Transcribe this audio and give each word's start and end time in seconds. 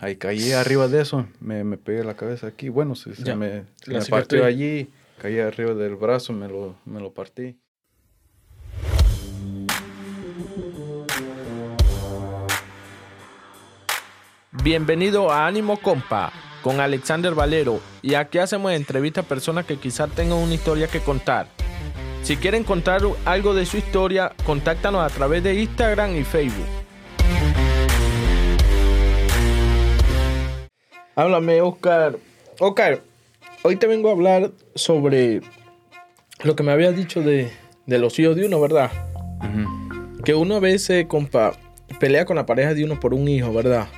ahí 0.00 0.16
caí 0.16 0.52
arriba 0.52 0.88
de 0.88 1.02
eso, 1.02 1.26
me, 1.40 1.62
me 1.62 1.76
pegué 1.76 2.02
la 2.04 2.14
cabeza 2.14 2.46
aquí. 2.46 2.68
Bueno, 2.68 2.94
se, 2.94 3.10
me, 3.36 3.64
se 3.84 4.10
partió 4.10 4.44
allí, 4.44 4.88
caí 5.20 5.38
arriba 5.38 5.74
del 5.74 5.96
brazo, 5.96 6.32
me 6.32 6.48
lo, 6.48 6.74
me 6.84 7.00
lo 7.00 7.12
partí. 7.12 7.58
Bienvenido 14.62 15.30
a 15.30 15.46
Ánimo 15.46 15.78
Compa 15.78 16.32
con 16.62 16.80
Alexander 16.80 17.34
Valero 17.34 17.80
y 18.02 18.14
aquí 18.14 18.38
hacemos 18.38 18.72
entrevistas 18.72 19.24
a 19.24 19.28
personas 19.28 19.64
que 19.64 19.78
quizás 19.78 20.10
tengan 20.10 20.38
una 20.38 20.54
historia 20.54 20.88
que 20.88 21.00
contar. 21.00 21.46
Si 22.22 22.36
quieren 22.36 22.64
contar 22.64 23.00
algo 23.24 23.54
de 23.54 23.64
su 23.64 23.78
historia, 23.78 24.32
contáctanos 24.44 25.00
a 25.00 25.14
través 25.14 25.42
de 25.42 25.54
Instagram 25.54 26.16
y 26.16 26.24
Facebook. 26.24 26.79
Háblame, 31.20 31.60
Oscar. 31.60 32.18
Oscar, 32.60 33.02
hoy 33.62 33.76
te 33.76 33.86
vengo 33.86 34.08
a 34.08 34.12
hablar 34.12 34.52
sobre 34.74 35.42
lo 36.42 36.56
que 36.56 36.62
me 36.62 36.72
habías 36.72 36.96
dicho 36.96 37.20
de, 37.20 37.50
de 37.84 37.98
los 37.98 38.18
hijos 38.18 38.36
de 38.36 38.46
uno, 38.46 38.58
¿verdad? 38.58 38.90
Que 40.24 40.34
uno 40.34 40.56
a 40.56 40.60
veces, 40.60 41.04
compa, 41.08 41.52
pelea 41.98 42.24
con 42.24 42.36
la 42.36 42.46
pareja 42.46 42.72
de 42.72 42.84
uno 42.84 42.98
por 42.98 43.12
un 43.12 43.28
hijo, 43.28 43.52
¿verdad? 43.52 43.88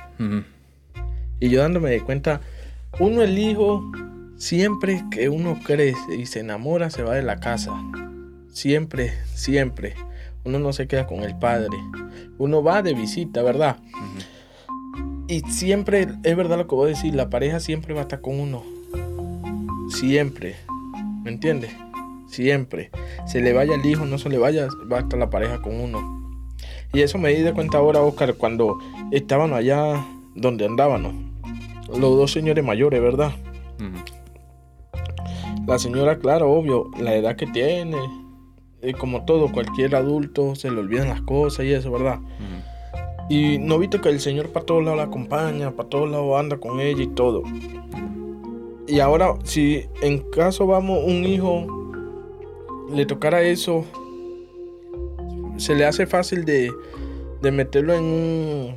Y 1.39 1.47
yo 1.47 1.61
dándome 1.61 1.91
de 1.91 2.01
cuenta, 2.01 2.41
uno 2.99 3.21
el 3.21 3.39
hijo, 3.39 3.89
siempre 4.35 5.01
que 5.09 5.29
uno 5.29 5.57
crece 5.65 6.17
y 6.17 6.25
se 6.25 6.41
enamora, 6.41 6.89
se 6.89 7.03
va 7.03 7.15
de 7.15 7.23
la 7.23 7.39
casa. 7.39 7.71
Siempre, 8.51 9.13
siempre. 9.33 9.95
Uno 10.43 10.59
no 10.59 10.73
se 10.73 10.89
queda 10.89 11.07
con 11.07 11.23
el 11.23 11.39
padre. 11.39 11.77
Uno 12.37 12.61
va 12.61 12.81
de 12.81 12.93
visita, 12.93 13.41
¿verdad? 13.43 13.77
Y 15.33 15.39
siempre, 15.51 16.07
es 16.21 16.37
verdad 16.37 16.57
lo 16.59 16.67
que 16.67 16.75
voy 16.75 16.85
a 16.85 16.89
decir, 16.89 17.15
la 17.15 17.31
pareja 17.31 17.59
siempre 17.59 17.95
va 17.95 18.01
a 18.01 18.03
estar 18.03 18.21
con 18.21 18.39
uno. 18.39 18.61
Siempre. 19.89 20.55
¿Me 21.23 21.31
entiendes? 21.31 21.71
Siempre. 22.27 22.91
Se 23.25 23.41
le 23.41 23.51
vaya 23.51 23.73
el 23.73 23.83
hijo, 23.83 24.05
no 24.05 24.19
se 24.19 24.29
le 24.29 24.37
vaya, 24.37 24.67
va 24.91 24.97
a 24.97 24.99
estar 24.99 25.17
la 25.17 25.31
pareja 25.31 25.59
con 25.59 25.73
uno. 25.79 26.43
Y 26.93 27.01
eso 27.01 27.17
me 27.17 27.33
di 27.33 27.41
de 27.41 27.51
cuenta 27.51 27.79
ahora, 27.79 28.01
Oscar, 28.01 28.35
cuando 28.35 28.77
estábamos 29.11 29.57
allá 29.57 30.05
donde 30.35 30.67
andábamos. 30.67 31.15
Los 31.87 32.15
dos 32.15 32.31
señores 32.31 32.63
mayores, 32.63 33.01
¿verdad? 33.01 33.31
La 35.65 35.79
señora, 35.79 36.19
claro, 36.19 36.51
obvio, 36.51 36.91
la 36.99 37.15
edad 37.15 37.35
que 37.35 37.47
tiene. 37.47 37.97
eh, 38.83 38.93
como 38.93 39.25
todo, 39.25 39.51
cualquier 39.51 39.95
adulto 39.95 40.53
se 40.53 40.69
le 40.69 40.79
olvidan 40.79 41.09
las 41.09 41.21
cosas 41.21 41.65
y 41.65 41.73
eso, 41.73 41.89
¿verdad? 41.89 42.19
Y 43.29 43.57
no 43.57 43.79
viste 43.79 44.01
que 44.01 44.09
el 44.09 44.19
señor 44.19 44.49
para 44.49 44.65
todos 44.65 44.83
lados 44.83 44.97
la 44.97 45.03
acompaña, 45.05 45.71
para 45.71 45.89
todos 45.89 46.09
lados 46.09 46.39
anda 46.39 46.57
con 46.57 46.79
ella 46.79 47.03
y 47.03 47.07
todo. 47.07 47.43
Y 48.87 48.99
ahora, 48.99 49.35
si 49.43 49.85
en 50.01 50.19
caso 50.29 50.67
vamos, 50.67 50.99
un 51.05 51.25
hijo 51.25 51.65
le 52.91 53.05
tocara 53.05 53.41
eso, 53.41 53.85
se 55.57 55.73
le 55.75 55.85
hace 55.85 56.05
fácil 56.05 56.43
de, 56.43 56.71
de 57.41 57.51
meterlo 57.51 57.93
en 57.93 58.03
un 58.03 58.75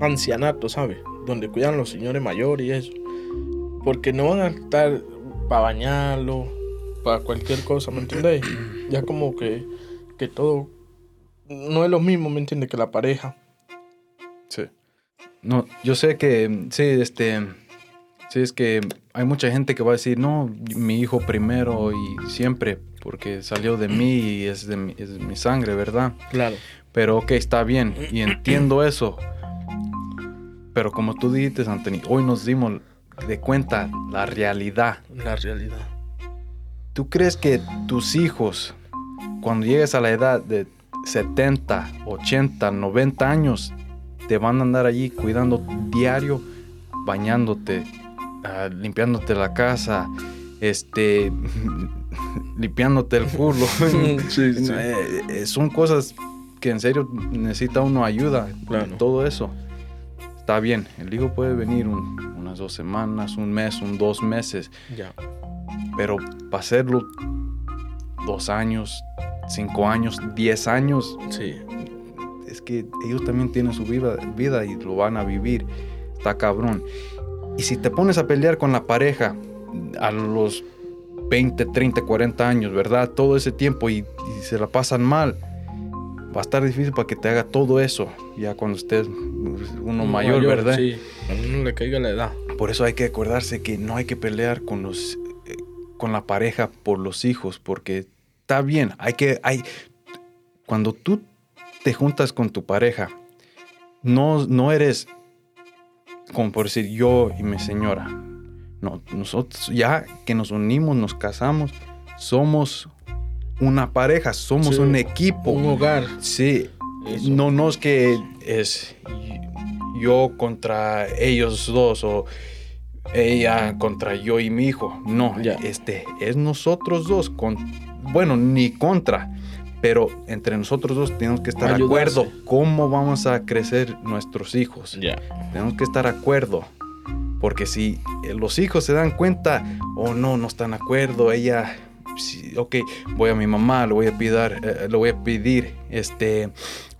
ancianato, 0.00 0.68
¿sabes? 0.68 0.98
Donde 1.26 1.48
cuidan 1.48 1.76
los 1.76 1.90
señores 1.90 2.22
mayores 2.22 2.66
y 2.66 2.70
eso. 2.72 2.92
Porque 3.84 4.12
no 4.12 4.30
van 4.30 4.40
a 4.40 4.46
estar 4.48 5.02
para 5.48 5.62
bañarlo, 5.62 6.46
para 7.04 7.20
cualquier 7.20 7.62
cosa, 7.64 7.90
¿me 7.90 7.98
entiendes? 7.98 8.42
Ya 8.88 9.02
como 9.02 9.36
que, 9.36 9.66
que 10.18 10.28
todo 10.28 10.68
no 11.48 11.84
es 11.84 11.90
lo 11.90 12.00
mismo, 12.00 12.30
¿me 12.30 12.40
entiendes? 12.40 12.70
Que 12.70 12.76
la 12.76 12.90
pareja. 12.90 13.36
Sí. 14.50 14.64
No, 15.42 15.64
yo 15.82 15.94
sé 15.94 16.18
que, 16.18 16.68
sí, 16.70 16.82
este, 16.82 17.46
sí, 18.28 18.40
es 18.40 18.52
que 18.52 18.80
hay 19.14 19.24
mucha 19.24 19.50
gente 19.50 19.74
que 19.74 19.82
va 19.82 19.92
a 19.92 19.92
decir, 19.92 20.18
no, 20.18 20.54
mi 20.76 21.00
hijo 21.00 21.20
primero 21.20 21.92
y 21.92 22.30
siempre, 22.30 22.78
porque 23.00 23.42
salió 23.42 23.78
de 23.78 23.88
mí 23.88 24.18
y 24.18 24.44
es 24.44 24.66
de 24.66 24.76
mi, 24.76 24.94
es 24.98 25.14
de 25.14 25.18
mi 25.18 25.36
sangre, 25.36 25.74
¿verdad? 25.74 26.12
Claro. 26.30 26.56
Pero 26.92 27.18
ok, 27.18 27.30
está 27.32 27.64
bien, 27.64 27.94
y 28.10 28.20
entiendo 28.20 28.84
eso. 28.84 29.16
Pero 30.74 30.92
como 30.92 31.14
tú 31.14 31.32
dijiste, 31.32 31.62
Anthony, 31.62 32.02
hoy 32.08 32.22
nos 32.22 32.44
dimos 32.44 32.80
de 33.26 33.40
cuenta 33.40 33.88
la 34.12 34.26
realidad. 34.26 34.98
La 35.14 35.36
realidad. 35.36 35.88
¿Tú 36.92 37.08
crees 37.08 37.36
que 37.36 37.60
tus 37.86 38.14
hijos, 38.14 38.74
cuando 39.40 39.66
llegues 39.66 39.94
a 39.94 40.00
la 40.00 40.10
edad 40.10 40.42
de 40.42 40.66
70, 41.04 41.90
80, 42.04 42.70
90 42.70 43.30
años, 43.30 43.72
te 44.30 44.38
van 44.38 44.60
a 44.60 44.62
andar 44.62 44.86
allí 44.86 45.10
cuidando 45.10 45.60
diario, 45.90 46.40
bañándote, 47.04 47.82
ah, 48.44 48.68
limpiándote 48.72 49.34
la 49.34 49.52
casa, 49.54 50.06
este, 50.60 51.32
limpiándote 52.56 53.16
el 53.16 53.24
culo? 53.26 53.66
Sí, 53.88 54.18
sí. 54.28 54.52
Eh, 54.72 55.22
eh, 55.30 55.46
son 55.46 55.68
cosas 55.68 56.14
que 56.60 56.70
en 56.70 56.78
serio 56.78 57.08
necesita 57.32 57.80
uno 57.80 58.04
ayuda. 58.04 58.46
Claro. 58.68 58.94
Todo 58.98 59.26
eso. 59.26 59.50
Está 60.38 60.60
bien, 60.60 60.86
el 60.98 61.12
hijo 61.12 61.34
puede 61.34 61.54
venir 61.56 61.88
un- 61.88 62.20
unas 62.36 62.58
dos 62.58 62.72
semanas, 62.72 63.36
un 63.36 63.50
mes, 63.52 63.82
un 63.82 63.98
dos 63.98 64.22
meses, 64.22 64.70
Ya. 64.96 65.12
pero 65.96 66.18
para 66.52 66.60
hacerlo 66.60 67.04
dos 68.26 68.48
años, 68.48 69.02
cinco 69.48 69.88
años, 69.88 70.18
diez 70.36 70.68
años, 70.68 71.16
Sí. 71.30 71.56
Es 72.50 72.60
que 72.60 72.84
ellos 73.06 73.24
también 73.24 73.52
tienen 73.52 73.72
su 73.72 73.84
vida, 73.84 74.16
vida 74.36 74.64
y 74.64 74.74
lo 74.76 74.96
van 74.96 75.16
a 75.16 75.24
vivir. 75.24 75.64
Está 76.16 76.36
cabrón. 76.36 76.82
Y 77.56 77.62
si 77.62 77.76
te 77.76 77.90
pones 77.90 78.18
a 78.18 78.26
pelear 78.26 78.58
con 78.58 78.72
la 78.72 78.84
pareja 78.84 79.34
a 80.00 80.10
los 80.10 80.64
20, 81.28 81.66
30, 81.66 82.02
40 82.02 82.48
años, 82.48 82.72
¿verdad? 82.72 83.10
Todo 83.10 83.36
ese 83.36 83.52
tiempo 83.52 83.88
y, 83.88 83.98
y 83.98 84.42
se 84.42 84.58
la 84.58 84.66
pasan 84.66 85.02
mal, 85.02 85.36
va 86.34 86.40
a 86.40 86.42
estar 86.42 86.62
difícil 86.64 86.92
para 86.92 87.06
que 87.06 87.16
te 87.16 87.28
haga 87.28 87.44
todo 87.44 87.80
eso, 87.80 88.08
ya 88.36 88.54
cuando 88.54 88.78
estés 88.78 89.06
uno 89.06 90.04
mayor, 90.06 90.44
¿verdad? 90.44 90.76
Sí. 90.76 90.96
Cuando 91.26 91.48
uno 91.48 91.64
le 91.64 91.74
caiga 91.74 91.98
la 91.98 92.10
edad. 92.10 92.32
Por 92.56 92.70
eso 92.70 92.84
hay 92.84 92.94
que 92.94 93.04
acordarse 93.04 93.62
que 93.62 93.78
no 93.78 93.96
hay 93.96 94.04
que 94.04 94.16
pelear 94.16 94.62
con 94.62 94.82
los 94.82 95.18
eh, 95.46 95.56
con 95.96 96.12
la 96.12 96.26
pareja 96.26 96.70
por 96.82 96.98
los 96.98 97.24
hijos, 97.24 97.58
porque 97.58 98.06
está 98.40 98.62
bien, 98.62 98.92
hay 98.98 99.14
que 99.14 99.40
hay 99.42 99.62
cuando 100.66 100.92
tú 100.92 101.20
te 101.82 101.92
juntas 101.94 102.32
con 102.32 102.50
tu 102.50 102.64
pareja, 102.64 103.08
no 104.02 104.46
no 104.46 104.72
eres 104.72 105.06
como 106.32 106.52
por 106.52 106.66
decir 106.66 106.88
yo 106.90 107.30
y 107.38 107.42
mi 107.42 107.58
señora. 107.58 108.06
No, 108.80 109.02
nosotros 109.12 109.68
ya 109.74 110.04
que 110.24 110.34
nos 110.34 110.50
unimos, 110.52 110.96
nos 110.96 111.14
casamos, 111.14 111.72
somos 112.16 112.88
una 113.60 113.92
pareja, 113.92 114.32
somos 114.32 114.76
Sí, 114.76 114.80
un 114.80 114.96
equipo. 114.96 115.50
Un 115.50 115.66
hogar. 115.66 116.04
Sí, 116.20 116.70
Eso. 117.06 117.30
no, 117.30 117.50
no 117.50 117.68
es 117.68 117.76
que 117.76 118.18
es 118.46 118.96
yo 120.00 120.32
contra 120.38 121.06
ellos 121.18 121.66
dos 121.66 122.04
o 122.04 122.24
ella 123.12 123.76
contra 123.78 124.14
yo 124.14 124.40
y 124.40 124.48
mi 124.48 124.66
hijo. 124.68 124.98
No, 125.06 125.38
Ya. 125.42 125.54
este 125.62 126.04
es 126.20 126.36
nosotros 126.36 127.06
dos 127.06 127.28
con 127.28 127.56
bueno, 128.12 128.36
ni 128.36 128.70
contra, 128.70 129.30
pero 129.80 130.08
entre 130.26 130.56
nosotros 130.56 130.96
dos 130.96 131.18
tenemos 131.18 131.40
que 131.40 131.50
estar 131.50 131.76
de 131.76 131.84
acuerdo 131.84 132.26
cómo 132.44 132.88
vamos 132.88 133.26
a 133.26 133.44
crecer 133.44 133.96
nuestros 134.02 134.54
hijos. 134.54 134.98
Ya. 135.00 135.20
Tenemos 135.52 135.74
que 135.74 135.84
estar 135.84 136.04
de 136.04 136.10
acuerdo. 136.10 136.64
Porque 137.40 137.64
si 137.64 137.98
eh, 138.24 138.34
los 138.34 138.58
hijos 138.58 138.84
se 138.84 138.92
dan 138.92 139.12
cuenta, 139.12 139.64
o 139.96 140.12
no, 140.12 140.36
no 140.36 140.46
están 140.46 140.70
de 140.70 140.76
acuerdo, 140.76 141.32
ella, 141.32 141.74
sí, 142.18 142.52
ok, 142.56 142.76
voy 143.16 143.30
a 143.30 143.34
mi 143.34 143.46
mamá, 143.46 143.86
le 143.86 143.94
voy 143.94 144.06
a 144.08 144.18
pedir, 144.18 144.60
eh, 144.62 144.88
le 144.90 144.96
voy 144.96 145.08
a 145.08 145.16
pedir 145.16 145.74
este 145.88 146.50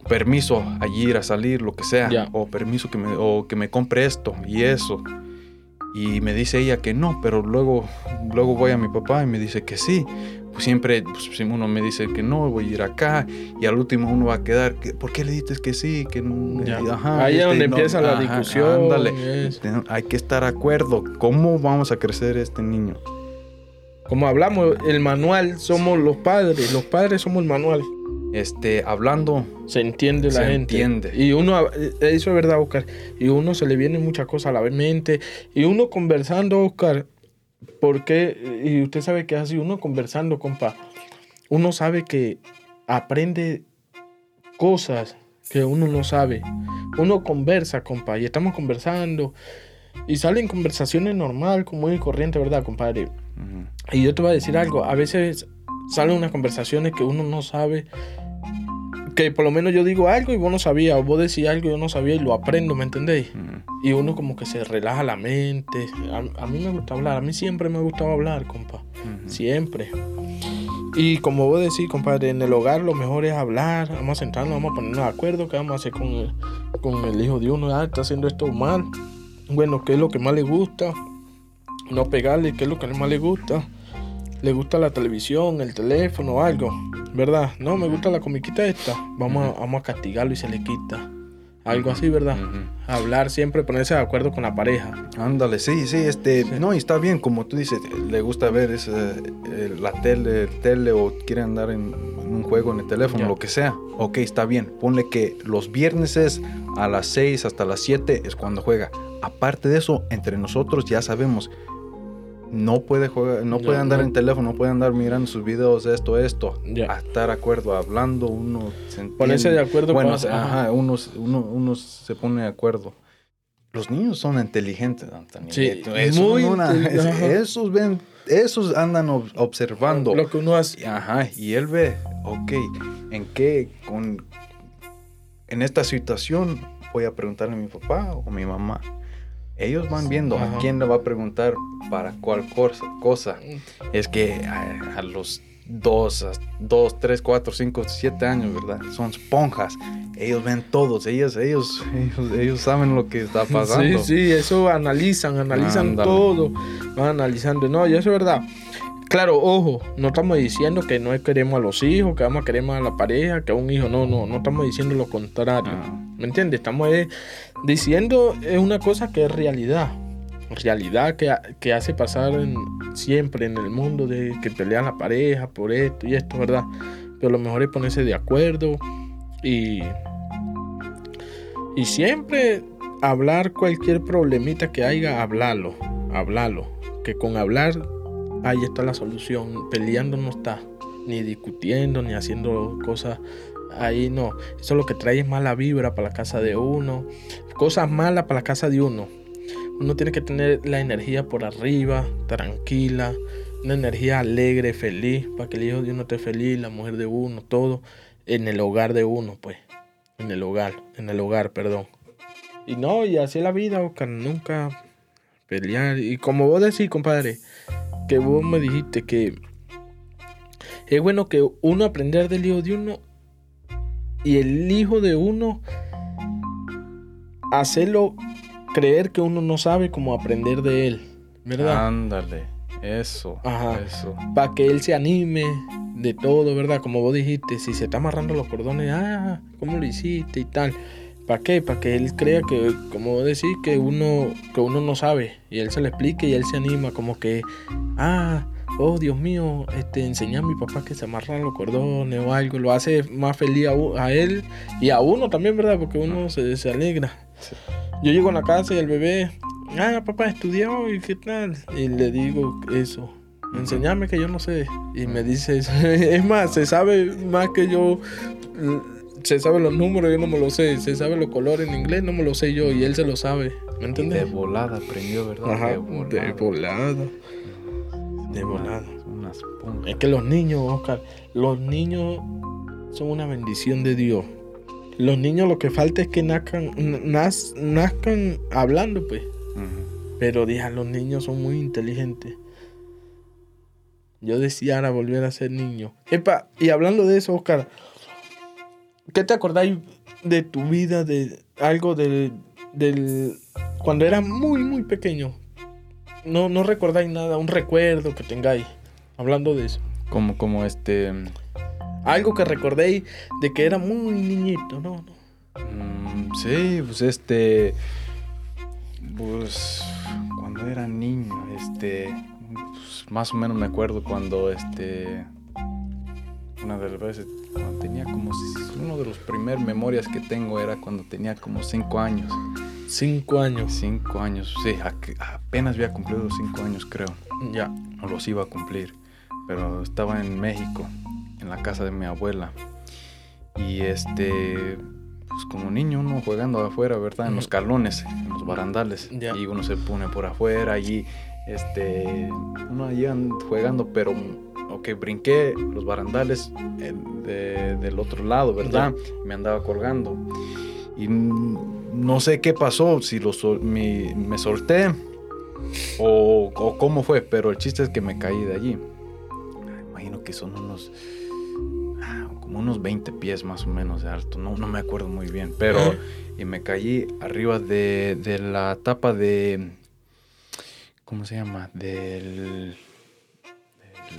permiso 0.08 0.64
a 0.80 0.86
ir 0.88 1.18
a 1.18 1.22
salir, 1.22 1.60
lo 1.60 1.72
que 1.72 1.84
sea, 1.84 2.28
o 2.32 2.46
permiso 2.46 2.90
que 2.90 2.96
me, 2.96 3.14
o 3.18 3.46
que 3.46 3.54
me 3.54 3.68
compre 3.68 4.06
esto 4.06 4.34
y 4.46 4.62
eso. 4.62 5.02
Y 5.94 6.20
me 6.20 6.32
dice 6.32 6.58
ella 6.58 6.78
que 6.78 6.94
no, 6.94 7.20
pero 7.20 7.42
luego, 7.42 7.84
luego 8.32 8.54
voy 8.54 8.70
a 8.70 8.78
mi 8.78 8.88
papá 8.88 9.22
y 9.22 9.26
me 9.26 9.38
dice 9.38 9.64
que 9.64 9.76
sí. 9.76 10.06
Pues 10.52 10.64
siempre, 10.64 11.02
pues, 11.02 11.30
si 11.36 11.42
uno 11.44 11.68
me 11.68 11.80
dice 11.80 12.08
que 12.12 12.22
no, 12.22 12.50
voy 12.50 12.66
a 12.66 12.68
ir 12.70 12.82
acá, 12.82 13.26
y 13.60 13.66
al 13.66 13.76
último 13.76 14.10
uno 14.10 14.26
va 14.26 14.34
a 14.34 14.44
quedar, 14.44 14.74
que, 14.74 14.92
¿por 14.94 15.12
qué 15.12 15.24
le 15.24 15.32
dices 15.32 15.60
que 15.60 15.72
sí? 15.74 16.06
Que, 16.10 16.22
no?" 16.22 16.64
Ya. 16.64 16.78
Ajá, 16.92 17.24
Ahí 17.24 17.34
es 17.34 17.38
este, 17.40 17.48
donde 17.48 17.68
no, 17.68 17.76
empieza 17.76 18.00
la 18.00 18.12
ajá, 18.12 18.20
discusión. 18.20 18.82
ándale. 18.82 19.12
Ten- 19.62 19.84
Hay 19.88 20.02
que 20.02 20.16
estar 20.16 20.42
de 20.42 20.48
acuerdo. 20.48 21.04
¿Cómo 21.18 21.58
vamos 21.58 21.92
a 21.92 21.96
crecer 21.96 22.36
este 22.36 22.62
niño? 22.62 22.96
Como 24.08 24.26
hablamos, 24.26 24.76
el 24.88 24.98
manual 25.00 25.58
somos 25.60 25.98
los 25.98 26.16
padres. 26.16 26.72
Los 26.72 26.82
padres 26.84 27.22
somos 27.22 27.42
el 27.42 27.48
manual. 27.48 27.80
Este, 28.32 28.82
hablando, 28.86 29.44
Se 29.66 29.80
entiende 29.80 30.28
la 30.28 30.34
Se 30.34 30.44
gente. 30.46 30.82
entiende. 30.82 31.12
Y 31.16 31.32
uno, 31.32 31.66
eh, 31.72 31.92
eso 32.00 32.30
es 32.30 32.34
verdad, 32.34 32.60
Oscar. 32.60 32.84
Y 33.18 33.28
uno 33.28 33.54
se 33.54 33.66
le 33.66 33.76
vienen 33.76 34.04
muchas 34.04 34.26
cosas 34.26 34.50
a 34.50 34.52
la 34.52 34.68
mente. 34.70 35.20
Y 35.54 35.64
uno 35.64 35.90
conversando, 35.90 36.60
Oscar, 36.64 37.06
porque, 37.80 38.62
y 38.64 38.82
usted 38.82 39.00
sabe 39.00 39.26
que 39.26 39.36
así, 39.36 39.56
uno 39.56 39.80
conversando, 39.80 40.38
compa, 40.38 40.74
uno 41.48 41.72
sabe 41.72 42.04
que 42.04 42.38
aprende 42.86 43.64
cosas 44.56 45.16
que 45.50 45.64
uno 45.64 45.86
no 45.86 46.04
sabe. 46.04 46.42
uno 46.98 47.24
conversa, 47.24 47.82
compa, 47.82 48.18
y 48.18 48.24
estamos 48.24 48.54
conversando. 48.54 49.34
Y 50.06 50.16
salen 50.16 50.48
conversaciones 50.48 51.14
normal, 51.14 51.64
como 51.64 51.82
muy 51.82 51.98
corriente, 51.98 52.38
¿verdad, 52.38 52.62
compadre? 52.62 53.08
Y 53.92 54.02
yo 54.02 54.14
te 54.14 54.22
voy 54.22 54.30
a 54.30 54.34
decir 54.34 54.56
algo, 54.56 54.84
a 54.84 54.94
veces 54.94 55.48
salen 55.90 56.16
unas 56.16 56.30
conversaciones 56.30 56.92
que 56.92 57.02
uno 57.02 57.24
no 57.24 57.42
sabe, 57.42 57.86
que 59.20 59.30
por 59.30 59.44
lo 59.44 59.50
menos 59.50 59.74
yo 59.74 59.84
digo 59.84 60.08
algo 60.08 60.32
y 60.32 60.38
vos 60.38 60.50
no 60.50 60.58
sabías, 60.58 60.98
o 60.98 61.02
vos 61.02 61.18
decís 61.18 61.46
algo 61.46 61.68
y 61.68 61.72
yo 61.72 61.76
no 61.76 61.90
sabía 61.90 62.14
y 62.14 62.18
lo 62.18 62.32
aprendo, 62.32 62.74
¿me 62.74 62.84
entendéis? 62.84 63.30
Ujú. 63.34 63.86
Y 63.86 63.92
uno 63.92 64.14
como 64.14 64.34
que 64.34 64.46
se 64.46 64.64
relaja 64.64 65.02
la 65.02 65.16
mente. 65.16 65.88
A, 66.10 66.42
a 66.42 66.46
mí 66.46 66.58
me 66.58 66.70
gusta 66.70 66.94
hablar, 66.94 67.18
a 67.18 67.20
mí 67.20 67.34
siempre 67.34 67.68
me 67.68 67.76
ha 67.76 67.82
gustado 67.82 68.12
hablar, 68.12 68.46
compa, 68.46 68.82
siempre. 69.26 69.90
Y 70.96 71.18
como 71.18 71.48
vos 71.48 71.60
decís, 71.60 71.86
compadre, 71.90 72.30
en 72.30 72.40
el 72.40 72.50
hogar 72.52 72.80
lo 72.80 72.94
mejor 72.94 73.26
es 73.26 73.32
hablar, 73.34 73.90
vamos 73.90 74.18
a 74.18 74.20
sentarnos, 74.20 74.54
vamos 74.54 74.72
a 74.72 74.74
ponernos 74.76 75.04
de 75.04 75.10
acuerdo, 75.10 75.48
qué 75.48 75.58
vamos 75.58 75.72
a 75.72 75.74
hacer 75.74 75.92
con 75.92 76.06
el, 76.06 76.32
con 76.80 77.04
el 77.04 77.22
hijo 77.22 77.38
de 77.38 77.50
uno, 77.50 77.74
ah, 77.76 77.84
está 77.84 78.00
haciendo 78.00 78.26
esto 78.26 78.46
mal, 78.46 78.84
bueno, 79.50 79.84
qué 79.84 79.92
es 79.92 79.98
lo 79.98 80.08
que 80.08 80.18
más 80.18 80.32
le 80.32 80.42
gusta, 80.42 80.94
no 81.90 82.06
pegarle, 82.06 82.54
qué 82.54 82.64
es 82.64 82.70
lo 82.70 82.78
que 82.78 82.86
más 82.86 83.08
le 83.08 83.18
gusta, 83.18 83.68
le 84.40 84.52
gusta 84.54 84.78
la 84.78 84.90
televisión, 84.90 85.60
el 85.60 85.74
teléfono, 85.74 86.40
algo, 86.42 86.72
¿verdad? 87.14 87.50
No, 87.58 87.76
me 87.76 87.88
gusta 87.88 88.10
la 88.10 88.20
comiquita 88.20 88.64
esta, 88.66 88.94
vamos 89.18 89.56
a, 89.56 89.60
vamos 89.60 89.80
a 89.80 89.82
castigarlo 89.82 90.32
y 90.32 90.36
se 90.36 90.48
le 90.48 90.62
quita, 90.62 91.10
algo 91.64 91.90
así, 91.90 92.08
¿verdad? 92.08 92.36
Ujú. 92.40 92.58
Hablar 92.86 93.30
siempre, 93.30 93.62
ponerse 93.64 93.94
de 93.94 94.00
acuerdo 94.00 94.32
con 94.32 94.42
la 94.42 94.54
pareja. 94.54 95.08
Ándale, 95.18 95.58
sí, 95.58 95.86
sí, 95.86 95.96
este, 95.98 96.44
Sí. 96.44 96.50
no, 96.58 96.72
y 96.74 96.78
está 96.78 96.98
bien, 96.98 97.18
como 97.18 97.46
tú 97.46 97.56
dices, 97.56 97.78
le 98.08 98.20
gusta 98.22 98.50
ver 98.50 98.70
ese, 98.70 98.90
eh, 99.46 99.76
la 99.78 99.92
tele, 99.92 100.46
tele 100.62 100.92
o 100.92 101.12
quiere 101.26 101.42
andar 101.42 101.70
en, 101.70 101.94
en 102.22 102.34
un 102.34 102.42
juego 102.42 102.72
en 102.72 102.80
el 102.80 102.86
teléfono, 102.86 103.20
Ya. 103.24 103.28
lo 103.28 103.36
que 103.36 103.48
sea. 103.48 103.74
Ok, 103.98 104.18
está 104.18 104.46
bien, 104.46 104.72
ponle 104.80 105.08
que 105.10 105.36
los 105.44 105.70
viernes 105.70 106.16
es 106.16 106.40
a 106.76 106.88
las 106.88 107.06
6 107.08 107.44
hasta 107.44 107.64
las 107.64 107.80
7 107.80 108.22
es 108.24 108.34
cuando 108.36 108.62
juega. 108.62 108.90
Aparte 109.22 109.68
de 109.68 109.78
eso, 109.78 110.04
entre 110.10 110.38
nosotros 110.38 110.86
ya 110.86 111.02
sabemos, 111.02 111.50
no 112.50 112.80
puede 112.82 113.08
jugar, 113.08 113.44
no 113.44 113.58
puede 113.60 113.78
andar 113.78 114.00
no. 114.00 114.04
en 114.06 114.12
teléfono, 114.12 114.52
no 114.52 114.56
puede 114.58 114.70
andar 114.70 114.92
mirando 114.92 115.26
sus 115.26 115.44
videos, 115.44 115.86
esto, 115.86 116.18
esto. 116.18 116.60
Ya. 116.66 116.92
A 116.92 116.98
estar 116.98 117.28
de 117.28 117.32
acuerdo, 117.34 117.76
hablando, 117.76 118.26
uno 118.26 118.72
se 118.88 119.04
Ponerse 119.04 119.50
de 119.50 119.60
acuerdo 119.60 119.92
Bueno, 119.94 120.18
se- 120.18 120.28
ajá. 120.28 120.70
uno, 120.72 120.96
uno, 121.16 121.40
uno 121.40 121.74
se 121.76 122.14
pone 122.14 122.42
de 122.42 122.48
acuerdo. 122.48 122.92
Los 123.72 123.88
niños 123.90 124.18
son 124.18 124.38
inteligentes, 124.40 125.12
Antonio. 125.12 125.52
Sí, 125.52 125.82
Esos, 125.94 126.18
muy 126.18 126.42
una- 126.42 126.70
ajá. 126.70 127.26
esos 127.26 127.70
ven, 127.72 128.00
esos 128.26 128.74
andan 128.76 129.06
ob- 129.08 129.30
observando. 129.36 130.14
Lo 130.14 130.28
que 130.28 130.38
uno 130.38 130.56
hace. 130.56 130.84
Ajá, 130.86 131.28
y 131.36 131.54
él 131.54 131.68
ve, 131.68 131.96
ok, 132.24 132.52
en 133.12 133.26
qué, 133.26 133.68
con, 133.86 134.24
en 135.46 135.62
esta 135.62 135.84
situación 135.84 136.60
voy 136.92 137.04
a 137.04 137.12
preguntarle 137.14 137.54
a 137.54 137.58
mi 137.58 137.68
papá 137.68 138.12
o 138.12 138.28
mi 138.30 138.44
mamá. 138.44 138.80
Ellos 139.60 139.88
van 139.90 140.08
viendo 140.08 140.36
Ajá. 140.36 140.56
a 140.56 140.58
quién 140.58 140.78
le 140.78 140.86
va 140.86 140.96
a 140.96 141.02
preguntar 141.02 141.54
para 141.90 142.12
cuál 142.20 142.48
cosa. 142.48 142.84
cosa. 143.02 143.36
Es 143.92 144.08
que 144.08 144.44
a, 144.46 144.98
a 144.98 145.02
los 145.02 145.42
dos, 145.66 146.22
a- 146.22 146.32
dos, 146.58 146.98
tres, 146.98 147.20
cuatro, 147.22 147.52
cinco, 147.52 147.84
siete 147.86 148.26
años, 148.26 148.54
¿verdad? 148.54 148.80
Son 148.92 149.10
esponjas. 149.10 149.74
Ellos 150.16 150.42
ven 150.44 150.62
todos, 150.70 151.06
ellos, 151.06 151.36
ellos, 151.36 151.82
ellos, 151.94 152.32
ellos 152.38 152.60
saben 152.60 152.94
lo 152.94 153.08
que 153.08 153.22
está 153.22 153.44
pasando. 153.52 153.98
Sí, 154.02 154.16
sí, 154.16 154.32
eso 154.32 154.68
analizan, 154.68 155.38
analizan 155.38 155.96
todo, 155.96 156.50
van 156.96 157.08
analizando. 157.08 157.68
No, 157.68 157.86
y 157.86 157.92
eso 157.92 158.10
es 158.10 158.18
verdad. 158.18 158.42
Claro, 159.10 159.40
ojo, 159.42 159.80
no 159.96 160.08
estamos 160.08 160.38
diciendo 160.38 160.82
que 160.82 161.00
no 161.00 161.20
queremos 161.24 161.54
a 161.54 161.58
los 161.58 161.82
hijos, 161.82 162.14
que 162.14 162.22
vamos 162.22 162.42
a 162.42 162.44
querer 162.44 162.62
más 162.62 162.80
a 162.80 162.84
la 162.84 162.96
pareja, 162.96 163.40
que 163.44 163.50
a 163.50 163.56
un 163.56 163.68
hijo, 163.68 163.88
no, 163.88 164.06
no, 164.06 164.24
no 164.24 164.36
estamos 164.36 164.64
diciendo 164.64 164.94
lo 164.94 165.06
contrario. 165.06 165.72
Ah, 165.74 166.00
¿Me 166.16 166.26
entiendes? 166.26 166.60
Estamos 166.60 166.92
eh, 166.92 167.08
diciendo 167.64 168.36
es 168.40 168.58
una 168.58 168.78
cosa 168.78 169.10
que 169.12 169.24
es 169.24 169.32
realidad. 169.32 169.88
Realidad 170.62 171.16
que, 171.16 171.34
que 171.58 171.72
hace 171.72 171.92
pasar 171.92 172.34
en- 172.34 172.54
siempre 172.94 173.46
en 173.46 173.56
el 173.56 173.68
mundo 173.70 174.06
de 174.06 174.32
que 174.42 174.50
pelean 174.50 174.84
la 174.84 174.96
pareja 174.96 175.48
por 175.48 175.72
esto 175.72 176.06
y 176.06 176.14
esto, 176.14 176.38
¿verdad? 176.38 176.62
Pero 177.18 177.32
lo 177.32 177.38
mejor 177.40 177.64
es 177.64 177.68
ponerse 177.70 178.04
de 178.04 178.14
acuerdo 178.14 178.78
y, 179.42 179.82
y 181.74 181.84
siempre 181.84 182.62
hablar 183.02 183.52
cualquier 183.52 184.02
problemita 184.02 184.70
que 184.70 184.84
haya, 184.84 185.20
hablarlo, 185.20 185.74
hablarlo. 186.14 186.68
Que 187.02 187.14
con 187.14 187.36
hablar 187.36 187.72
ahí 188.44 188.58
está 188.64 188.82
la 188.82 188.94
solución. 188.94 189.70
Peleando 189.70 190.16
no 190.16 190.30
está, 190.30 190.60
ni 191.06 191.22
discutiendo, 191.22 192.02
ni 192.02 192.14
haciendo 192.14 192.78
cosas 192.84 193.18
ahí 193.78 194.10
no. 194.10 194.32
Eso 194.60 194.74
lo 194.74 194.86
que 194.86 194.94
trae 194.94 195.20
es 195.20 195.28
mala 195.28 195.54
vibra 195.54 195.94
para 195.94 196.08
la 196.08 196.14
casa 196.14 196.40
de 196.40 196.56
uno, 196.56 197.06
cosas 197.54 197.90
malas 197.90 198.24
para 198.24 198.40
la 198.40 198.44
casa 198.44 198.68
de 198.68 198.82
uno. 198.82 199.08
Uno 199.80 199.96
tiene 199.96 200.12
que 200.12 200.20
tener 200.20 200.60
la 200.64 200.80
energía 200.80 201.26
por 201.26 201.44
arriba, 201.44 202.06
tranquila, 202.26 203.14
una 203.64 203.74
energía 203.74 204.20
alegre, 204.20 204.74
feliz, 204.74 205.26
para 205.36 205.48
que 205.48 205.56
el 205.56 205.64
hijo 205.64 205.82
de 205.82 205.92
uno 205.92 206.02
esté 206.02 206.18
feliz, 206.18 206.58
la 206.58 206.68
mujer 206.68 206.96
de 206.96 207.06
uno, 207.06 207.42
todo 207.42 207.82
en 208.26 208.46
el 208.46 208.60
hogar 208.60 208.92
de 208.92 209.04
uno, 209.04 209.38
pues. 209.40 209.56
En 210.18 210.30
el 210.30 210.42
hogar, 210.42 210.74
en 210.96 211.08
el 211.08 211.18
hogar, 211.18 211.52
perdón. 211.52 211.86
Y 212.66 212.76
no, 212.76 213.06
y 213.06 213.16
así 213.16 213.38
es 213.38 213.44
la 213.44 213.52
vida, 213.52 213.80
Oscar, 213.80 214.08
nunca 214.08 214.84
pelear. 215.46 215.98
Y 215.98 216.18
como 216.18 216.46
vos 216.46 216.60
decís, 216.60 216.90
compadre, 216.90 217.38
que 218.10 218.18
vos 218.18 218.42
me 218.42 218.58
dijiste 218.58 219.02
que 219.02 219.40
es 220.88 221.00
bueno 221.00 221.26
que 221.26 221.48
uno 221.60 221.84
aprender 221.84 222.28
del 222.28 222.44
hijo 222.44 222.60
de 222.60 222.74
uno 222.74 222.98
y 224.24 224.38
el 224.38 224.68
hijo 224.72 225.00
de 225.00 225.14
uno 225.14 225.60
hacerlo 227.52 228.16
creer 228.74 229.12
que 229.12 229.20
uno 229.20 229.40
no 229.40 229.58
sabe 229.58 229.92
cómo 229.92 230.12
aprender 230.12 230.60
de 230.62 230.88
él, 230.88 231.00
¿verdad? 231.44 231.86
Ándale, 231.86 232.46
eso, 232.82 233.38
Ajá. 233.44 233.78
eso. 233.80 234.16
Para 234.34 234.56
que 234.56 234.66
él 234.66 234.80
se 234.80 234.92
anime 234.92 235.44
de 235.94 236.12
todo, 236.12 236.56
¿verdad? 236.56 236.80
Como 236.80 237.00
vos 237.02 237.14
dijiste, 237.14 237.60
si 237.60 237.74
se 237.74 237.84
está 237.84 237.98
amarrando 237.98 238.34
los 238.34 238.48
cordones, 238.48 238.90
ah, 238.90 239.40
¿cómo 239.60 239.78
lo 239.78 239.86
hiciste 239.86 240.40
y 240.40 240.46
tal? 240.46 240.74
¿Para 241.30 241.44
qué? 241.44 241.62
Para 241.62 241.78
que 241.78 241.94
él 241.94 242.16
crea 242.16 242.40
que, 242.42 242.74
como 242.90 243.20
decís, 243.20 243.56
que 243.62 243.78
uno, 243.78 244.34
que 244.52 244.60
uno 244.60 244.80
no 244.80 244.96
sabe 244.96 245.36
y 245.48 245.60
él 245.60 245.70
se 245.70 245.80
lo 245.80 245.86
explique 245.86 246.26
y 246.26 246.34
él 246.34 246.44
se 246.44 246.56
anima 246.56 246.90
como 246.90 247.20
que, 247.20 247.42
ah, 247.98 248.48
oh 248.80 248.98
Dios 248.98 249.16
mío, 249.16 249.64
este, 249.78 250.04
enseñé 250.04 250.38
a 250.38 250.42
mi 250.42 250.56
papá 250.56 250.84
que 250.84 250.96
se 250.96 251.04
amarran 251.04 251.42
los 251.42 251.54
cordones 251.54 252.18
o 252.18 252.34
algo, 252.34 252.58
lo 252.58 252.72
hace 252.72 253.04
más 253.04 253.36
feliz 253.36 253.68
a, 253.96 254.12
él 254.12 254.42
y 254.80 254.90
a 254.90 254.98
uno 254.98 255.30
también, 255.30 255.56
¿verdad? 255.56 255.78
Porque 255.78 255.98
uno 255.98 256.28
se, 256.30 256.56
se 256.56 256.72
alegra. 256.72 257.12
Sí. 257.38 257.54
Yo 258.02 258.10
llego 258.10 258.30
a 258.30 258.32
la 258.32 258.42
casa 258.42 258.74
y 258.74 258.78
el 258.78 258.88
bebé, 258.88 259.30
ah, 259.78 260.02
papá, 260.04 260.26
estudió 260.26 260.92
y 260.92 260.98
qué 260.98 261.14
tal. 261.14 261.56
Y 261.76 261.86
le 261.86 262.10
digo 262.10 262.60
eso, 262.74 263.08
enseñame 263.54 264.08
que 264.08 264.18
yo 264.18 264.26
no 264.26 264.40
sé. 264.40 264.66
Y 264.96 265.06
me 265.06 265.22
dice. 265.22 265.58
Es 265.84 266.24
más, 266.24 266.54
se 266.54 266.66
sabe 266.66 267.04
más 267.26 267.50
que 267.54 267.68
yo. 267.68 268.00
Se 269.24 269.38
sabe 269.40 269.60
los 269.60 269.72
números, 269.74 270.10
yo 270.10 270.18
no 270.18 270.26
me 270.26 270.38
lo 270.38 270.50
sé. 270.50 270.78
Se 270.80 270.94
sabe 270.96 271.16
los 271.16 271.28
colores 271.30 271.68
en 271.68 271.74
inglés, 271.74 272.02
no 272.02 272.12
me 272.12 272.22
lo 272.22 272.34
sé 272.34 272.52
yo. 272.54 272.70
Y 272.72 272.84
él 272.84 272.94
se 272.94 273.04
lo 273.04 273.16
sabe. 273.16 273.52
¿Me 273.74 273.78
De 273.80 273.84
entiendes? 273.86 274.30
volada 274.32 274.76
aprendió, 274.78 275.26
¿verdad? 275.28 275.52
Ajá, 275.52 275.70
de 275.70 275.76
volada. 275.78 276.24
de 276.24 276.32
volada. 276.32 277.06
De 278.32 278.44
volada. 278.44 278.86
Una 279.06 279.30
esponja. 279.30 279.90
Es 279.90 279.96
que 279.96 280.06
los 280.08 280.24
niños, 280.24 280.60
Oscar, 280.64 281.02
los 281.34 281.58
niños 281.60 282.18
son 282.92 283.10
una 283.10 283.26
bendición 283.26 283.82
de 283.82 283.94
Dios. 283.94 284.24
Los 284.98 285.16
niños 285.18 285.48
lo 285.48 285.58
que 285.58 285.70
falta 285.70 286.02
es 286.02 286.08
que 286.08 286.22
nazcan, 286.22 286.70
naz- 287.10 287.54
nazcan 287.56 288.38
hablando, 288.50 289.06
pues. 289.08 289.22
Pero 290.18 290.44
dije, 290.44 290.68
los 290.70 290.84
niños 290.86 291.24
son 291.24 291.42
muy 291.42 291.58
inteligentes. 291.58 292.34
Yo 294.20 294.38
deseara 294.38 294.90
volver 294.90 295.24
a 295.24 295.30
ser 295.30 295.50
niño. 295.50 295.94
Epa, 296.10 296.48
y 296.58 296.68
hablando 296.68 297.06
de 297.06 297.16
eso, 297.16 297.34
Oscar, 297.34 297.68
¿qué 299.12 299.24
te 299.24 299.34
acordáis 299.34 299.78
de 300.22 300.42
tu 300.42 300.64
vida, 300.64 301.04
de 301.04 301.40
algo 301.58 301.94
del, 301.94 302.32
del 302.72 303.38
cuando 303.78 304.06
eras 304.06 304.26
muy, 304.26 304.62
muy 304.62 304.82
pequeño? 304.82 305.34
No, 306.24 306.48
no 306.48 306.62
recordáis 306.62 307.08
nada, 307.08 307.38
un 307.38 307.48
recuerdo 307.48 308.14
que 308.14 308.22
tengáis, 308.22 308.66
hablando 309.16 309.54
de 309.54 309.66
eso. 309.66 309.80
Como, 310.10 310.36
como 310.36 310.64
este. 310.64 311.12
Algo 312.04 312.34
que 312.34 312.44
recordéis 312.44 313.04
de 313.40 313.52
que 313.52 313.64
era 313.64 313.78
muy 313.78 314.12
niñito, 314.12 314.80
¿no? 314.80 315.04
no. 315.04 315.64
mm, 315.64 316.34
sí, 316.34 316.82
pues 316.84 317.02
este. 317.02 317.74
Pues. 319.16 319.82
Cuando 320.38 320.66
era 320.66 320.86
niño, 320.88 321.34
este. 321.56 322.14
pues, 322.52 323.06
más 323.10 323.32
o 323.32 323.36
menos 323.36 323.56
me 323.56 323.66
acuerdo 323.66 324.02
cuando 324.02 324.50
este. 324.50 325.24
Una 326.62 326.78
de 326.78 326.90
las 326.90 327.00
veces. 327.00 327.26
Cuando 327.52 327.78
tenía 327.80 328.04
como. 328.04 328.30
Uno 328.80 328.96
de 328.96 329.04
los 329.04 329.18
primeros 329.18 329.62
memorias 329.62 330.08
que 330.08 330.20
tengo 330.20 330.60
era 330.60 330.76
cuando 330.80 331.04
tenía 331.04 331.34
como 331.34 331.62
cinco 331.62 332.00
años. 332.00 332.32
Cinco 332.88 333.40
años. 333.40 333.72
Cinco 333.72 334.20
años, 334.20 334.52
sí, 334.64 334.74
apenas 335.18 335.76
había 335.76 335.92
cumplido 335.92 336.24
los 336.24 336.36
cinco 336.36 336.62
años, 336.62 336.84
creo. 336.86 337.08
Ya. 337.52 337.72
o 338.02 338.08
los 338.08 338.26
iba 338.28 338.42
a 338.42 338.46
cumplir, 338.46 338.94
pero 339.46 339.82
estaba 339.82 340.20
en 340.20 340.40
México, 340.40 340.86
en 341.40 341.48
la 341.48 341.62
casa 341.62 341.84
de 341.84 341.90
mi 341.90 342.06
abuela. 342.06 342.52
Y 343.56 343.80
este, 343.80 344.76
pues 345.28 345.44
como 345.50 345.70
niño 345.70 346.00
uno 346.00 346.20
jugando 346.24 346.60
afuera, 346.64 346.98
¿verdad? 346.98 347.28
En 347.28 347.36
los 347.36 347.48
calones, 347.48 348.04
en 348.04 348.28
los 348.28 348.44
barandales. 348.44 349.08
Ya. 349.10 349.36
Y 349.36 349.46
uno 349.46 349.62
se 349.62 349.76
pone 349.76 350.08
por 350.08 350.26
afuera 350.26 350.72
allí, 350.72 351.06
este, 351.46 352.28
uno 352.70 352.86
allí 352.86 353.06
jugando, 353.48 353.88
pero, 353.92 354.12
ok, 354.70 354.88
brinqué 354.98 355.54
los 355.74 355.84
barandales 355.84 356.50
eh, 356.80 356.92
de- 357.24 357.76
del 357.76 357.98
otro 357.98 358.24
lado, 358.24 358.54
¿verdad? 358.54 358.92
Me 359.24 359.34
andaba 359.34 359.62
colgando. 359.62 360.16
Y 360.96 361.06
no 361.08 362.20
sé 362.20 362.40
qué 362.40 362.52
pasó, 362.54 363.00
si 363.02 363.18
lo 363.18 363.32
sol- 363.32 363.60
mi- 363.60 364.14
me 364.14 364.38
solté 364.38 364.92
o, 365.98 366.50
o 366.54 366.78
cómo 366.78 367.02
fue, 367.02 367.22
pero 367.22 367.50
el 367.50 367.56
chiste 367.58 367.82
es 367.82 367.88
que 367.90 368.00
me 368.00 368.18
caí 368.18 368.42
de 368.44 368.54
allí. 368.54 368.78
Ah, 369.30 369.80
Imagino 369.90 370.22
que 370.22 370.32
son 370.32 370.54
unos 370.58 370.90
ah, 372.02 372.28
como 372.40 372.58
unos 372.58 372.80
20 372.82 373.12
pies 373.12 373.44
más 373.44 373.64
o 373.64 373.68
menos 373.68 374.02
de 374.02 374.08
alto, 374.10 374.38
no, 374.38 374.56
no 374.56 374.66
me 374.66 374.78
acuerdo 374.78 375.08
muy 375.08 375.26
bien, 375.28 375.54
pero 375.58 375.94
y 376.38 376.44
me 376.44 376.62
caí 376.62 377.06
arriba 377.20 377.58
de, 377.58 378.16
de 378.22 378.38
la 378.38 378.76
tapa 378.82 379.12
de 379.12 379.70
¿cómo 381.04 381.24
se 381.24 381.36
llama? 381.36 381.70
Del 381.74 382.76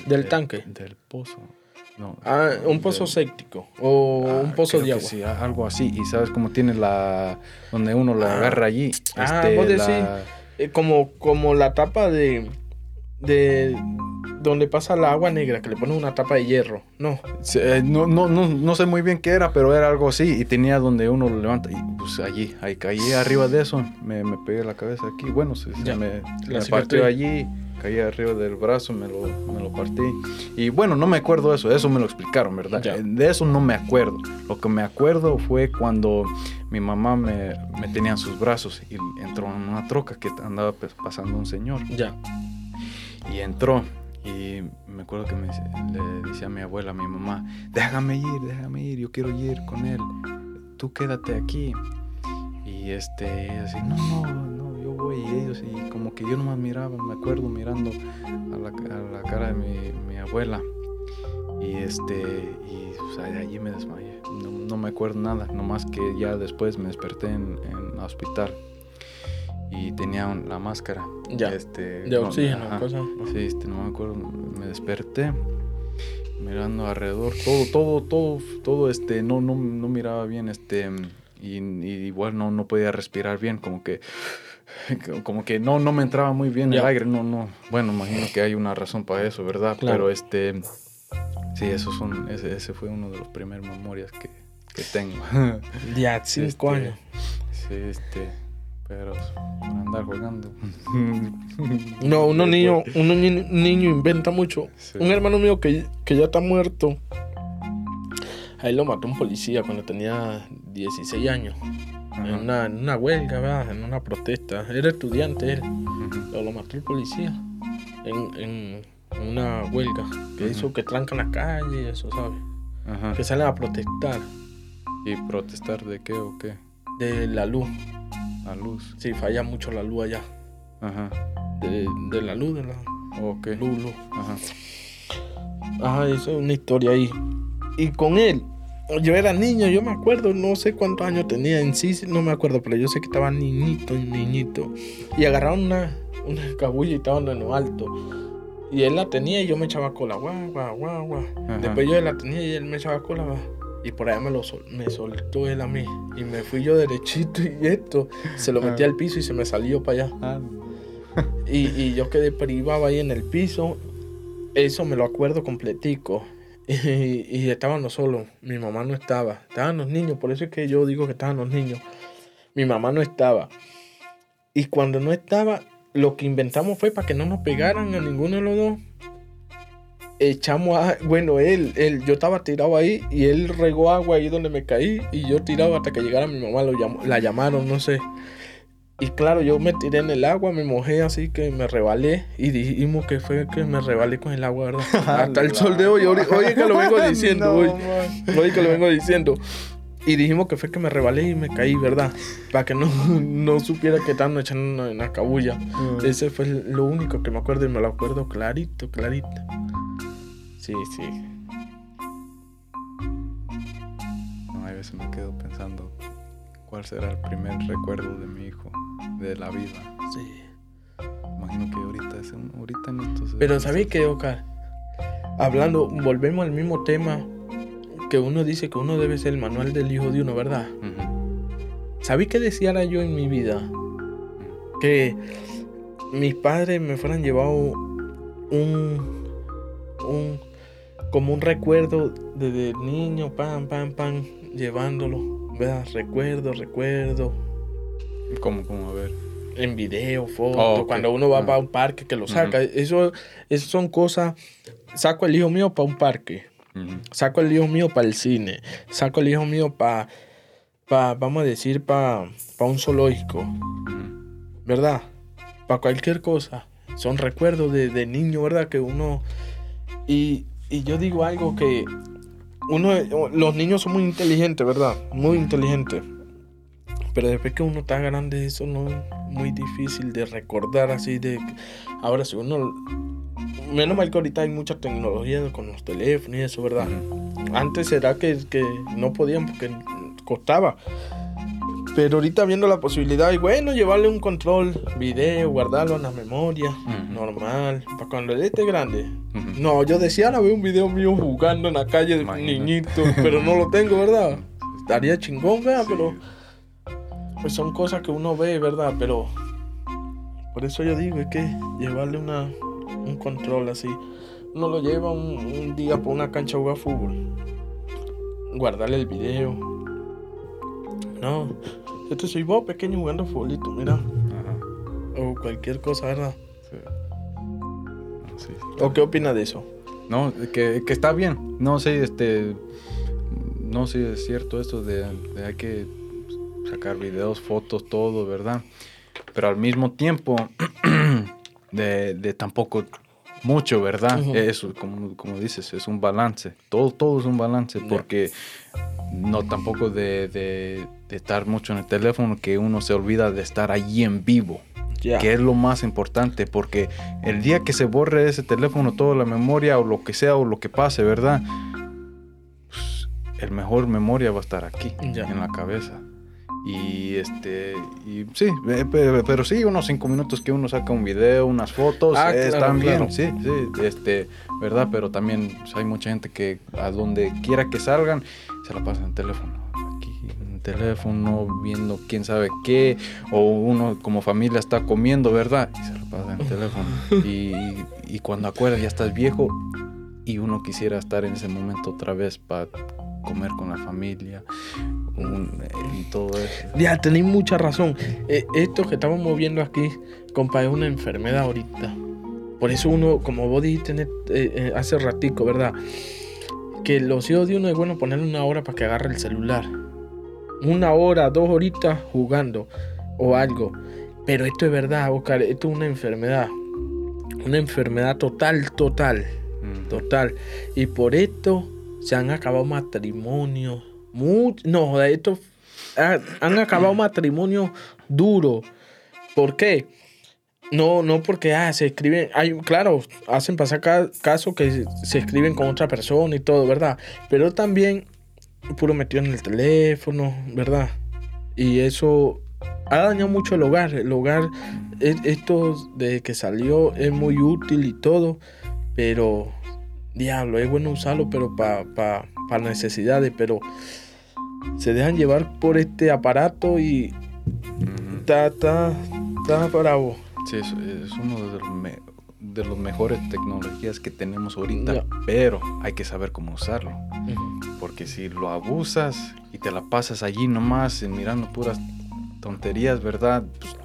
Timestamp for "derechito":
156.78-157.42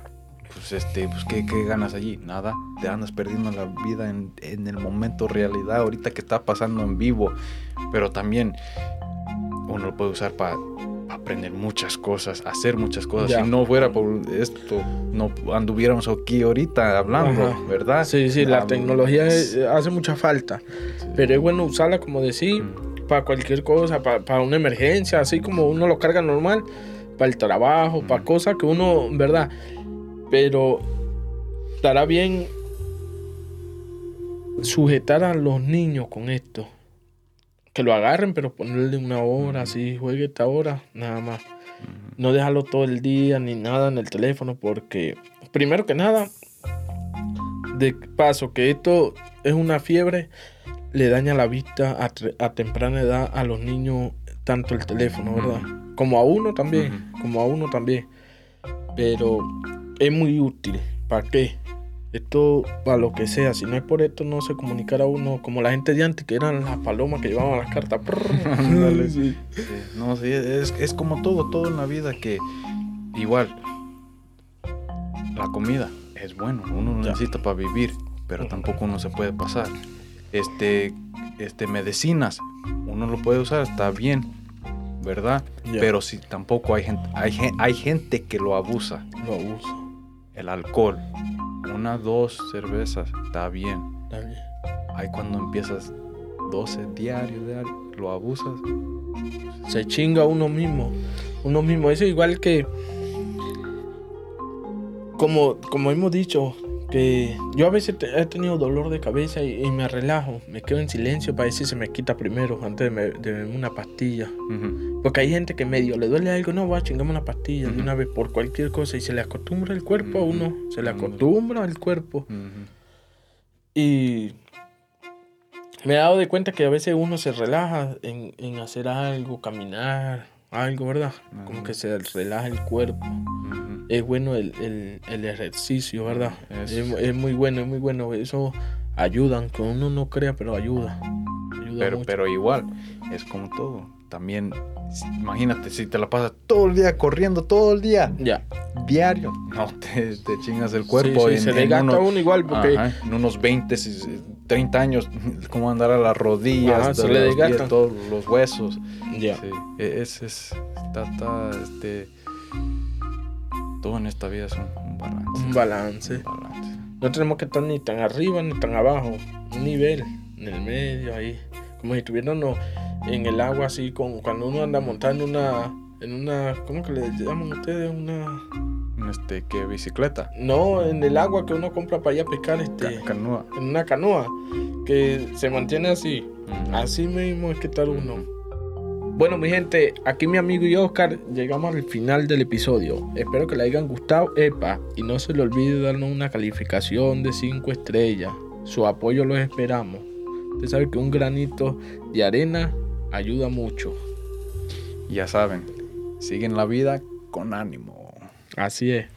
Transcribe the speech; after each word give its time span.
pues, 0.56 0.72
este, 0.72 1.06
pues 1.06 1.24
¿qué, 1.26 1.44
ganas 1.64 1.94
allí? 1.94 2.16
Nada, 2.16 2.54
te 2.80 2.88
andas 2.88 3.12
perdiendo 3.12 3.50
la 3.52 3.66
vida 3.84 4.08
en, 4.08 4.32
el 4.66 4.78
momento 4.78 5.28
realidad, 5.28 5.76
ahorita 5.76 6.10
que 6.10 6.22
está 6.22 6.42
pasando 6.42 6.82
en 6.82 6.96
vivo, 6.96 7.32
pero 7.92 8.10
también 8.10 8.54
uno 9.68 9.86
lo 9.86 9.96
puede 9.96 10.12
usar 10.12 10.32
para 10.32 10.56
aprender 11.10 11.52
muchas 11.52 11.98
cosas, 11.98 12.42
hacer 12.46 12.76
muchas 12.76 13.06
cosas. 13.06 13.38
Si 13.38 13.48
no 13.48 13.66
fuera 13.66 13.92
por 13.92 14.22
esto, 14.32 14.82
no 15.12 15.30
anduviéramos 15.52 16.08
aquí 16.08 16.42
ahorita 16.42 16.98
hablando, 16.98 17.54
¿verdad? 17.68 18.04
Sí, 18.04 18.30
sí, 18.30 18.46
la, 18.46 18.66
tecnología 18.66 19.26
hace 19.26 19.90
mucha 19.90 20.16
falta, 20.16 20.60
pero 21.14 21.34
es 21.34 21.40
bueno 21.40 21.64
usarla, 21.64 22.00
como 22.00 22.22
decir, 22.22 22.62
mm. 22.62 23.06
para 23.08 23.24
cualquier 23.24 23.62
cosa, 23.62 24.02
para, 24.02 24.40
una 24.40 24.56
emergencia, 24.56 25.20
así 25.20 25.40
como 25.40 25.68
uno 25.68 25.86
lo 25.86 25.98
carga 25.98 26.22
normal, 26.22 26.64
para 27.18 27.28
el 27.28 27.36
trabajo, 27.36 28.02
para 28.02 28.22
mm. 28.22 28.24
cosas 28.24 28.56
que 28.58 28.64
uno, 28.66 29.08
¿verdad? 29.12 29.50
Pero 30.30 30.80
estará 31.76 32.04
bien 32.04 32.46
sujetar 34.62 35.24
a 35.24 35.34
los 35.34 35.60
niños 35.60 36.08
con 36.08 36.30
esto. 36.30 36.66
Que 37.72 37.82
lo 37.82 37.92
agarren, 37.92 38.32
pero 38.32 38.54
ponerle 38.54 38.96
una 38.96 39.22
hora, 39.22 39.62
así, 39.62 39.96
juegue 39.98 40.24
esta 40.26 40.46
hora, 40.46 40.82
nada 40.94 41.20
más. 41.20 41.40
No 42.16 42.32
dejarlo 42.32 42.64
todo 42.64 42.84
el 42.84 43.02
día 43.02 43.38
ni 43.38 43.54
nada 43.54 43.88
en 43.88 43.98
el 43.98 44.08
teléfono, 44.08 44.56
porque 44.56 45.16
primero 45.52 45.84
que 45.84 45.94
nada, 45.94 46.28
de 47.76 47.92
paso, 47.92 48.52
que 48.52 48.70
esto 48.70 49.12
es 49.44 49.52
una 49.52 49.78
fiebre, 49.78 50.30
le 50.92 51.08
daña 51.10 51.34
la 51.34 51.46
vista 51.46 51.96
a, 52.38 52.54
temprana 52.54 53.02
edad 53.02 53.30
a 53.34 53.44
los 53.44 53.60
niños, 53.60 54.12
tanto 54.44 54.74
el 54.74 54.86
teléfono, 54.86 55.34
¿verdad? 55.34 55.60
Como 55.94 56.18
a 56.18 56.24
uno 56.24 56.54
también, 56.54 57.12
como 57.20 57.40
a 57.40 57.46
uno 57.46 57.68
también. 57.70 58.08
Pero 58.96 59.40
es 59.98 60.12
muy 60.12 60.40
útil. 60.40 60.80
¿Para 61.08 61.28
qué? 61.28 61.56
Esto, 62.12 62.64
para 62.84 62.96
lo 62.96 63.12
que 63.12 63.26
sea, 63.26 63.52
si 63.52 63.66
no 63.66 63.76
es 63.76 63.82
por 63.82 64.00
esto, 64.00 64.24
no 64.24 64.40
se 64.40 64.54
comunicara 64.54 65.04
uno 65.04 65.40
como 65.42 65.60
la 65.60 65.72
gente 65.72 65.92
de 65.92 66.02
antes, 66.02 66.24
que 66.24 66.36
eran 66.36 66.64
las 66.64 66.78
palomas 66.78 67.20
que 67.20 67.28
llevaban 67.28 67.58
las 67.58 67.72
cartas. 67.72 68.00
No, 69.96 70.16
sí, 70.16 70.30
es, 70.30 70.94
como 70.94 71.20
todo, 71.20 71.50
todo 71.50 71.68
en 71.68 71.76
la 71.76 71.84
vida 71.84 72.12
que 72.14 72.38
igual, 73.16 73.54
la 75.34 75.44
comida 75.52 75.90
es 76.14 76.34
bueno, 76.36 76.62
uno 76.72 76.94
lo 76.94 77.02
necesita 77.02 77.42
para 77.42 77.56
vivir, 77.56 77.92
pero 78.26 78.46
tampoco 78.46 78.86
uno 78.86 78.98
se 78.98 79.10
puede 79.10 79.32
pasar. 79.32 79.68
Este, 80.32 80.94
este, 81.38 81.66
medicinas, 81.66 82.38
uno 82.86 83.06
lo 83.06 83.20
puede 83.20 83.40
usar, 83.40 83.62
está 83.62 83.90
bien, 83.90 84.32
¿verdad? 85.02 85.44
Ya. 85.64 85.80
Pero 85.80 86.00
si 86.00 86.18
tampoco 86.18 86.74
hay 86.74 86.84
gente, 86.84 87.08
hay, 87.14 87.38
hay 87.58 87.74
gente 87.74 88.22
que 88.22 88.38
lo 88.38 88.56
abusa. 88.56 89.04
Lo 89.26 89.34
abuso. 89.34 89.85
El 90.36 90.50
alcohol, 90.50 90.98
una, 91.74 91.96
dos 91.96 92.38
cervezas, 92.52 93.10
está 93.24 93.48
bien. 93.48 93.82
Está 94.04 94.20
bien. 94.20 94.38
Hay 94.94 95.08
cuando 95.10 95.38
empiezas 95.38 95.92
12 96.50 96.88
diario, 96.94 97.40
diario, 97.44 97.90
lo 97.96 98.10
abusas. 98.10 98.54
Se 99.68 99.84
chinga 99.86 100.24
uno 100.26 100.48
mismo. 100.48 100.92
Uno 101.42 101.62
mismo. 101.62 101.90
Eso 101.90 102.04
igual 102.04 102.38
que. 102.38 102.66
Como, 105.16 105.56
como 105.70 105.90
hemos 105.90 106.10
dicho, 106.10 106.54
que 106.96 107.36
yo 107.54 107.66
a 107.66 107.70
veces 107.70 107.98
te- 107.98 108.18
he 108.18 108.24
tenido 108.24 108.56
dolor 108.56 108.88
de 108.88 109.00
cabeza 109.00 109.42
y, 109.42 109.62
y 109.62 109.70
me 109.70 109.86
relajo. 109.86 110.40
Me 110.48 110.62
quedo 110.62 110.78
en 110.78 110.88
silencio 110.88 111.34
para 111.36 111.44
ver 111.44 111.52
si 111.52 111.66
se 111.66 111.76
me 111.76 111.88
quita 111.88 112.16
primero 112.16 112.58
antes 112.62 112.86
de, 112.86 112.90
me- 112.90 113.10
de 113.18 113.44
una 113.44 113.70
pastilla. 113.70 114.30
Porque 115.02 115.20
hay 115.20 115.28
gente 115.28 115.54
que 115.54 115.66
medio 115.66 115.98
le 115.98 116.08
duele 116.08 116.30
algo, 116.30 116.52
no, 116.54 116.66
voy 116.66 116.78
a 116.78 116.82
chingarme 116.82 117.10
una 117.10 117.24
pastilla 117.24 117.68
de 117.68 117.80
una 117.82 117.94
vez 117.94 118.08
por 118.14 118.32
cualquier 118.32 118.70
cosa 118.70 118.96
y 118.96 119.02
se 119.02 119.12
le 119.12 119.20
acostumbra 119.20 119.74
el 119.74 119.84
cuerpo 119.84 120.20
a 120.20 120.22
uno. 120.22 120.54
Se 120.74 120.82
le 120.82 120.88
acostumbra 120.90 121.64
el 121.66 121.78
cuerpo. 121.78 122.26
Y 123.74 124.32
me 125.84 125.94
he 125.94 125.96
dado 125.98 126.16
de 126.16 126.28
cuenta 126.28 126.52
que 126.52 126.64
a 126.64 126.70
veces 126.70 126.94
uno 126.96 127.18
se 127.18 127.32
relaja 127.32 127.96
en, 128.02 128.32
en 128.38 128.58
hacer 128.58 128.88
algo, 128.88 129.40
caminar, 129.42 130.26
algo, 130.50 130.86
¿verdad? 130.86 131.12
Como 131.44 131.62
que 131.62 131.74
se 131.74 131.98
relaja 131.98 132.46
el 132.46 132.58
cuerpo. 132.64 133.04
Es 133.88 134.02
bueno 134.02 134.34
el, 134.34 134.52
el- 134.60 135.00
el 135.08 135.24
ejercicio, 135.24 136.04
¿verdad? 136.04 136.32
Es- 136.50 136.72
Es, 136.72 136.90
es 136.92 137.14
muy 137.14 137.32
bueno, 137.34 137.60
es 137.60 137.66
muy 137.66 137.78
bueno. 137.78 138.12
Eso 138.14 138.52
ayuda, 138.96 139.38
aunque 139.38 139.62
uno 139.62 139.90
no 139.90 140.08
crea, 140.08 140.34
pero 140.34 140.56
ayuda. 140.56 140.98
Ayuda 141.62 141.78
Pero, 141.78 141.98
mucho. 141.98 142.06
pero 142.06 142.26
igual, 142.26 142.64
es 143.12 143.24
como 143.24 143.48
todo. 143.56 143.86
También, 144.08 144.52
imagínate, 145.18 145.68
si 145.70 145.86
te 145.86 145.98
la 145.98 146.08
pasas 146.08 146.32
todo 146.46 146.66
el 146.68 146.74
día 146.76 146.96
corriendo, 146.96 147.42
todo 147.44 147.72
el 147.72 147.80
día, 147.80 148.12
Ya. 148.18 148.44
diario, 148.86 149.32
no 149.54 149.66
te, 149.80 150.16
te 150.16 150.38
chingas 150.44 150.72
el 150.74 150.86
cuerpo. 150.86 151.28
Sí, 151.28 151.38
sí, 151.38 151.48
en, 151.48 151.54
se 151.54 151.62
en 151.62 151.72
unos- 151.72 151.98
uno 152.00 152.18
igual 152.18 152.44
porque 152.46 152.76
Ajá, 152.78 152.92
en 153.04 153.14
unos 153.14 153.40
20, 153.40 153.76
si- 153.76 154.22
30 154.46 154.80
años, 154.80 155.08
cómo 155.50 155.70
andar 155.70 155.90
a 155.90 155.98
las 155.98 156.16
rodillas, 156.16 156.80
Ajá, 156.80 156.94
se 156.94 157.08
le 157.08 157.26
los 157.26 157.34
pies, 157.36 157.68
todos 157.68 157.92
los 158.10 158.26
huesos. 158.28 158.78
ya. 159.18 159.36
Sí, 159.36 159.50
e- 159.78 160.00
es, 160.02 160.22
es, 160.22 160.52
está, 160.86 161.02
está, 161.02 161.50
este, 161.62 162.08
todo 163.86 163.98
en 163.98 164.06
esta 164.08 164.26
vida 164.28 164.46
es 164.46 164.52
un, 164.54 164.98
balance. 164.98 165.44
un 165.46 165.52
balance. 165.52 166.16
Un 166.16 166.22
balance. 166.24 166.76
No 167.00 167.12
tenemos 167.12 167.38
que 167.38 167.44
estar 167.44 167.62
ni 167.62 167.78
tan 167.78 168.00
arriba 168.00 168.42
ni 168.42 168.58
tan 168.58 168.74
abajo. 168.74 169.12
Un 169.54 169.64
nivel 169.64 170.02
en 170.38 170.48
el 170.48 170.60
medio 170.62 171.14
ahí. 171.14 171.38
Como 171.80 171.92
si 171.94 171.98
estuviéramos 171.98 172.58
en 173.06 173.26
el 173.26 173.40
agua 173.40 173.66
así 173.66 173.92
con 173.92 174.20
cuando 174.22 174.48
uno 174.48 174.62
anda 174.64 174.80
montando 174.80 175.24
una 175.24 175.72
en 176.00 176.12
una 176.14 176.54
¿cómo 176.66 176.82
que 176.82 176.92
le 176.92 177.10
llaman 177.16 177.52
ustedes? 177.52 177.90
Una 177.90 178.26
Este, 179.10 179.44
¿qué 179.48 179.64
bicicleta? 179.66 180.30
no, 180.36 180.82
en 180.82 181.02
el 181.04 181.16
agua 181.16 181.46
que 181.46 181.54
uno 181.54 181.70
compra 181.72 182.00
para 182.02 182.16
ir 182.16 182.22
a 182.22 182.24
pescar 182.24 182.60
este 182.60 182.96
Ca- 182.98 183.04
canoa. 183.04 183.44
en 183.56 183.68
una 183.68 183.84
canoa 183.84 184.26
que 184.84 185.28
se 185.36 185.48
mantiene 185.48 185.90
así. 185.90 186.26
Ujú. 186.48 186.74
Así 186.76 187.06
mismo 187.06 187.52
es 187.52 187.58
que 187.60 187.68
estar 187.68 187.88
uno. 187.88 188.16
Bueno, 189.16 189.38
mi 189.38 189.48
gente, 189.48 189.94
aquí 190.04 190.26
mi 190.26 190.36
amigo 190.36 190.66
y 190.66 190.76
Oscar 190.76 191.18
llegamos 191.32 191.74
al 191.74 191.84
final 191.84 192.26
del 192.26 192.42
episodio. 192.42 193.10
Espero 193.16 193.46
que 193.46 193.56
le 193.56 193.62
hayan 193.62 193.88
gustado, 193.88 194.36
epa, 194.36 194.78
y 194.94 195.02
no 195.02 195.18
se 195.18 195.32
le 195.32 195.40
olvide 195.40 195.80
darnos 195.80 196.12
una 196.12 196.28
calificación 196.28 197.22
de 197.22 197.32
5 197.32 197.72
estrellas. 197.72 198.34
Su 198.64 198.86
apoyo 198.86 199.24
lo 199.24 199.34
esperamos. 199.38 200.02
Usted 200.56 200.68
sabe 200.68 200.90
que 200.90 200.98
un 200.98 201.10
granito 201.10 201.78
de 202.12 202.24
arena 202.24 202.74
ayuda 203.10 203.48
mucho. 203.48 203.94
Ya 205.08 205.26
saben, 205.26 205.62
siguen 206.20 206.54
la 206.54 206.66
vida 206.66 207.00
con 207.30 207.54
ánimo. 207.54 208.12
Así 208.54 208.90
es. 208.90 209.15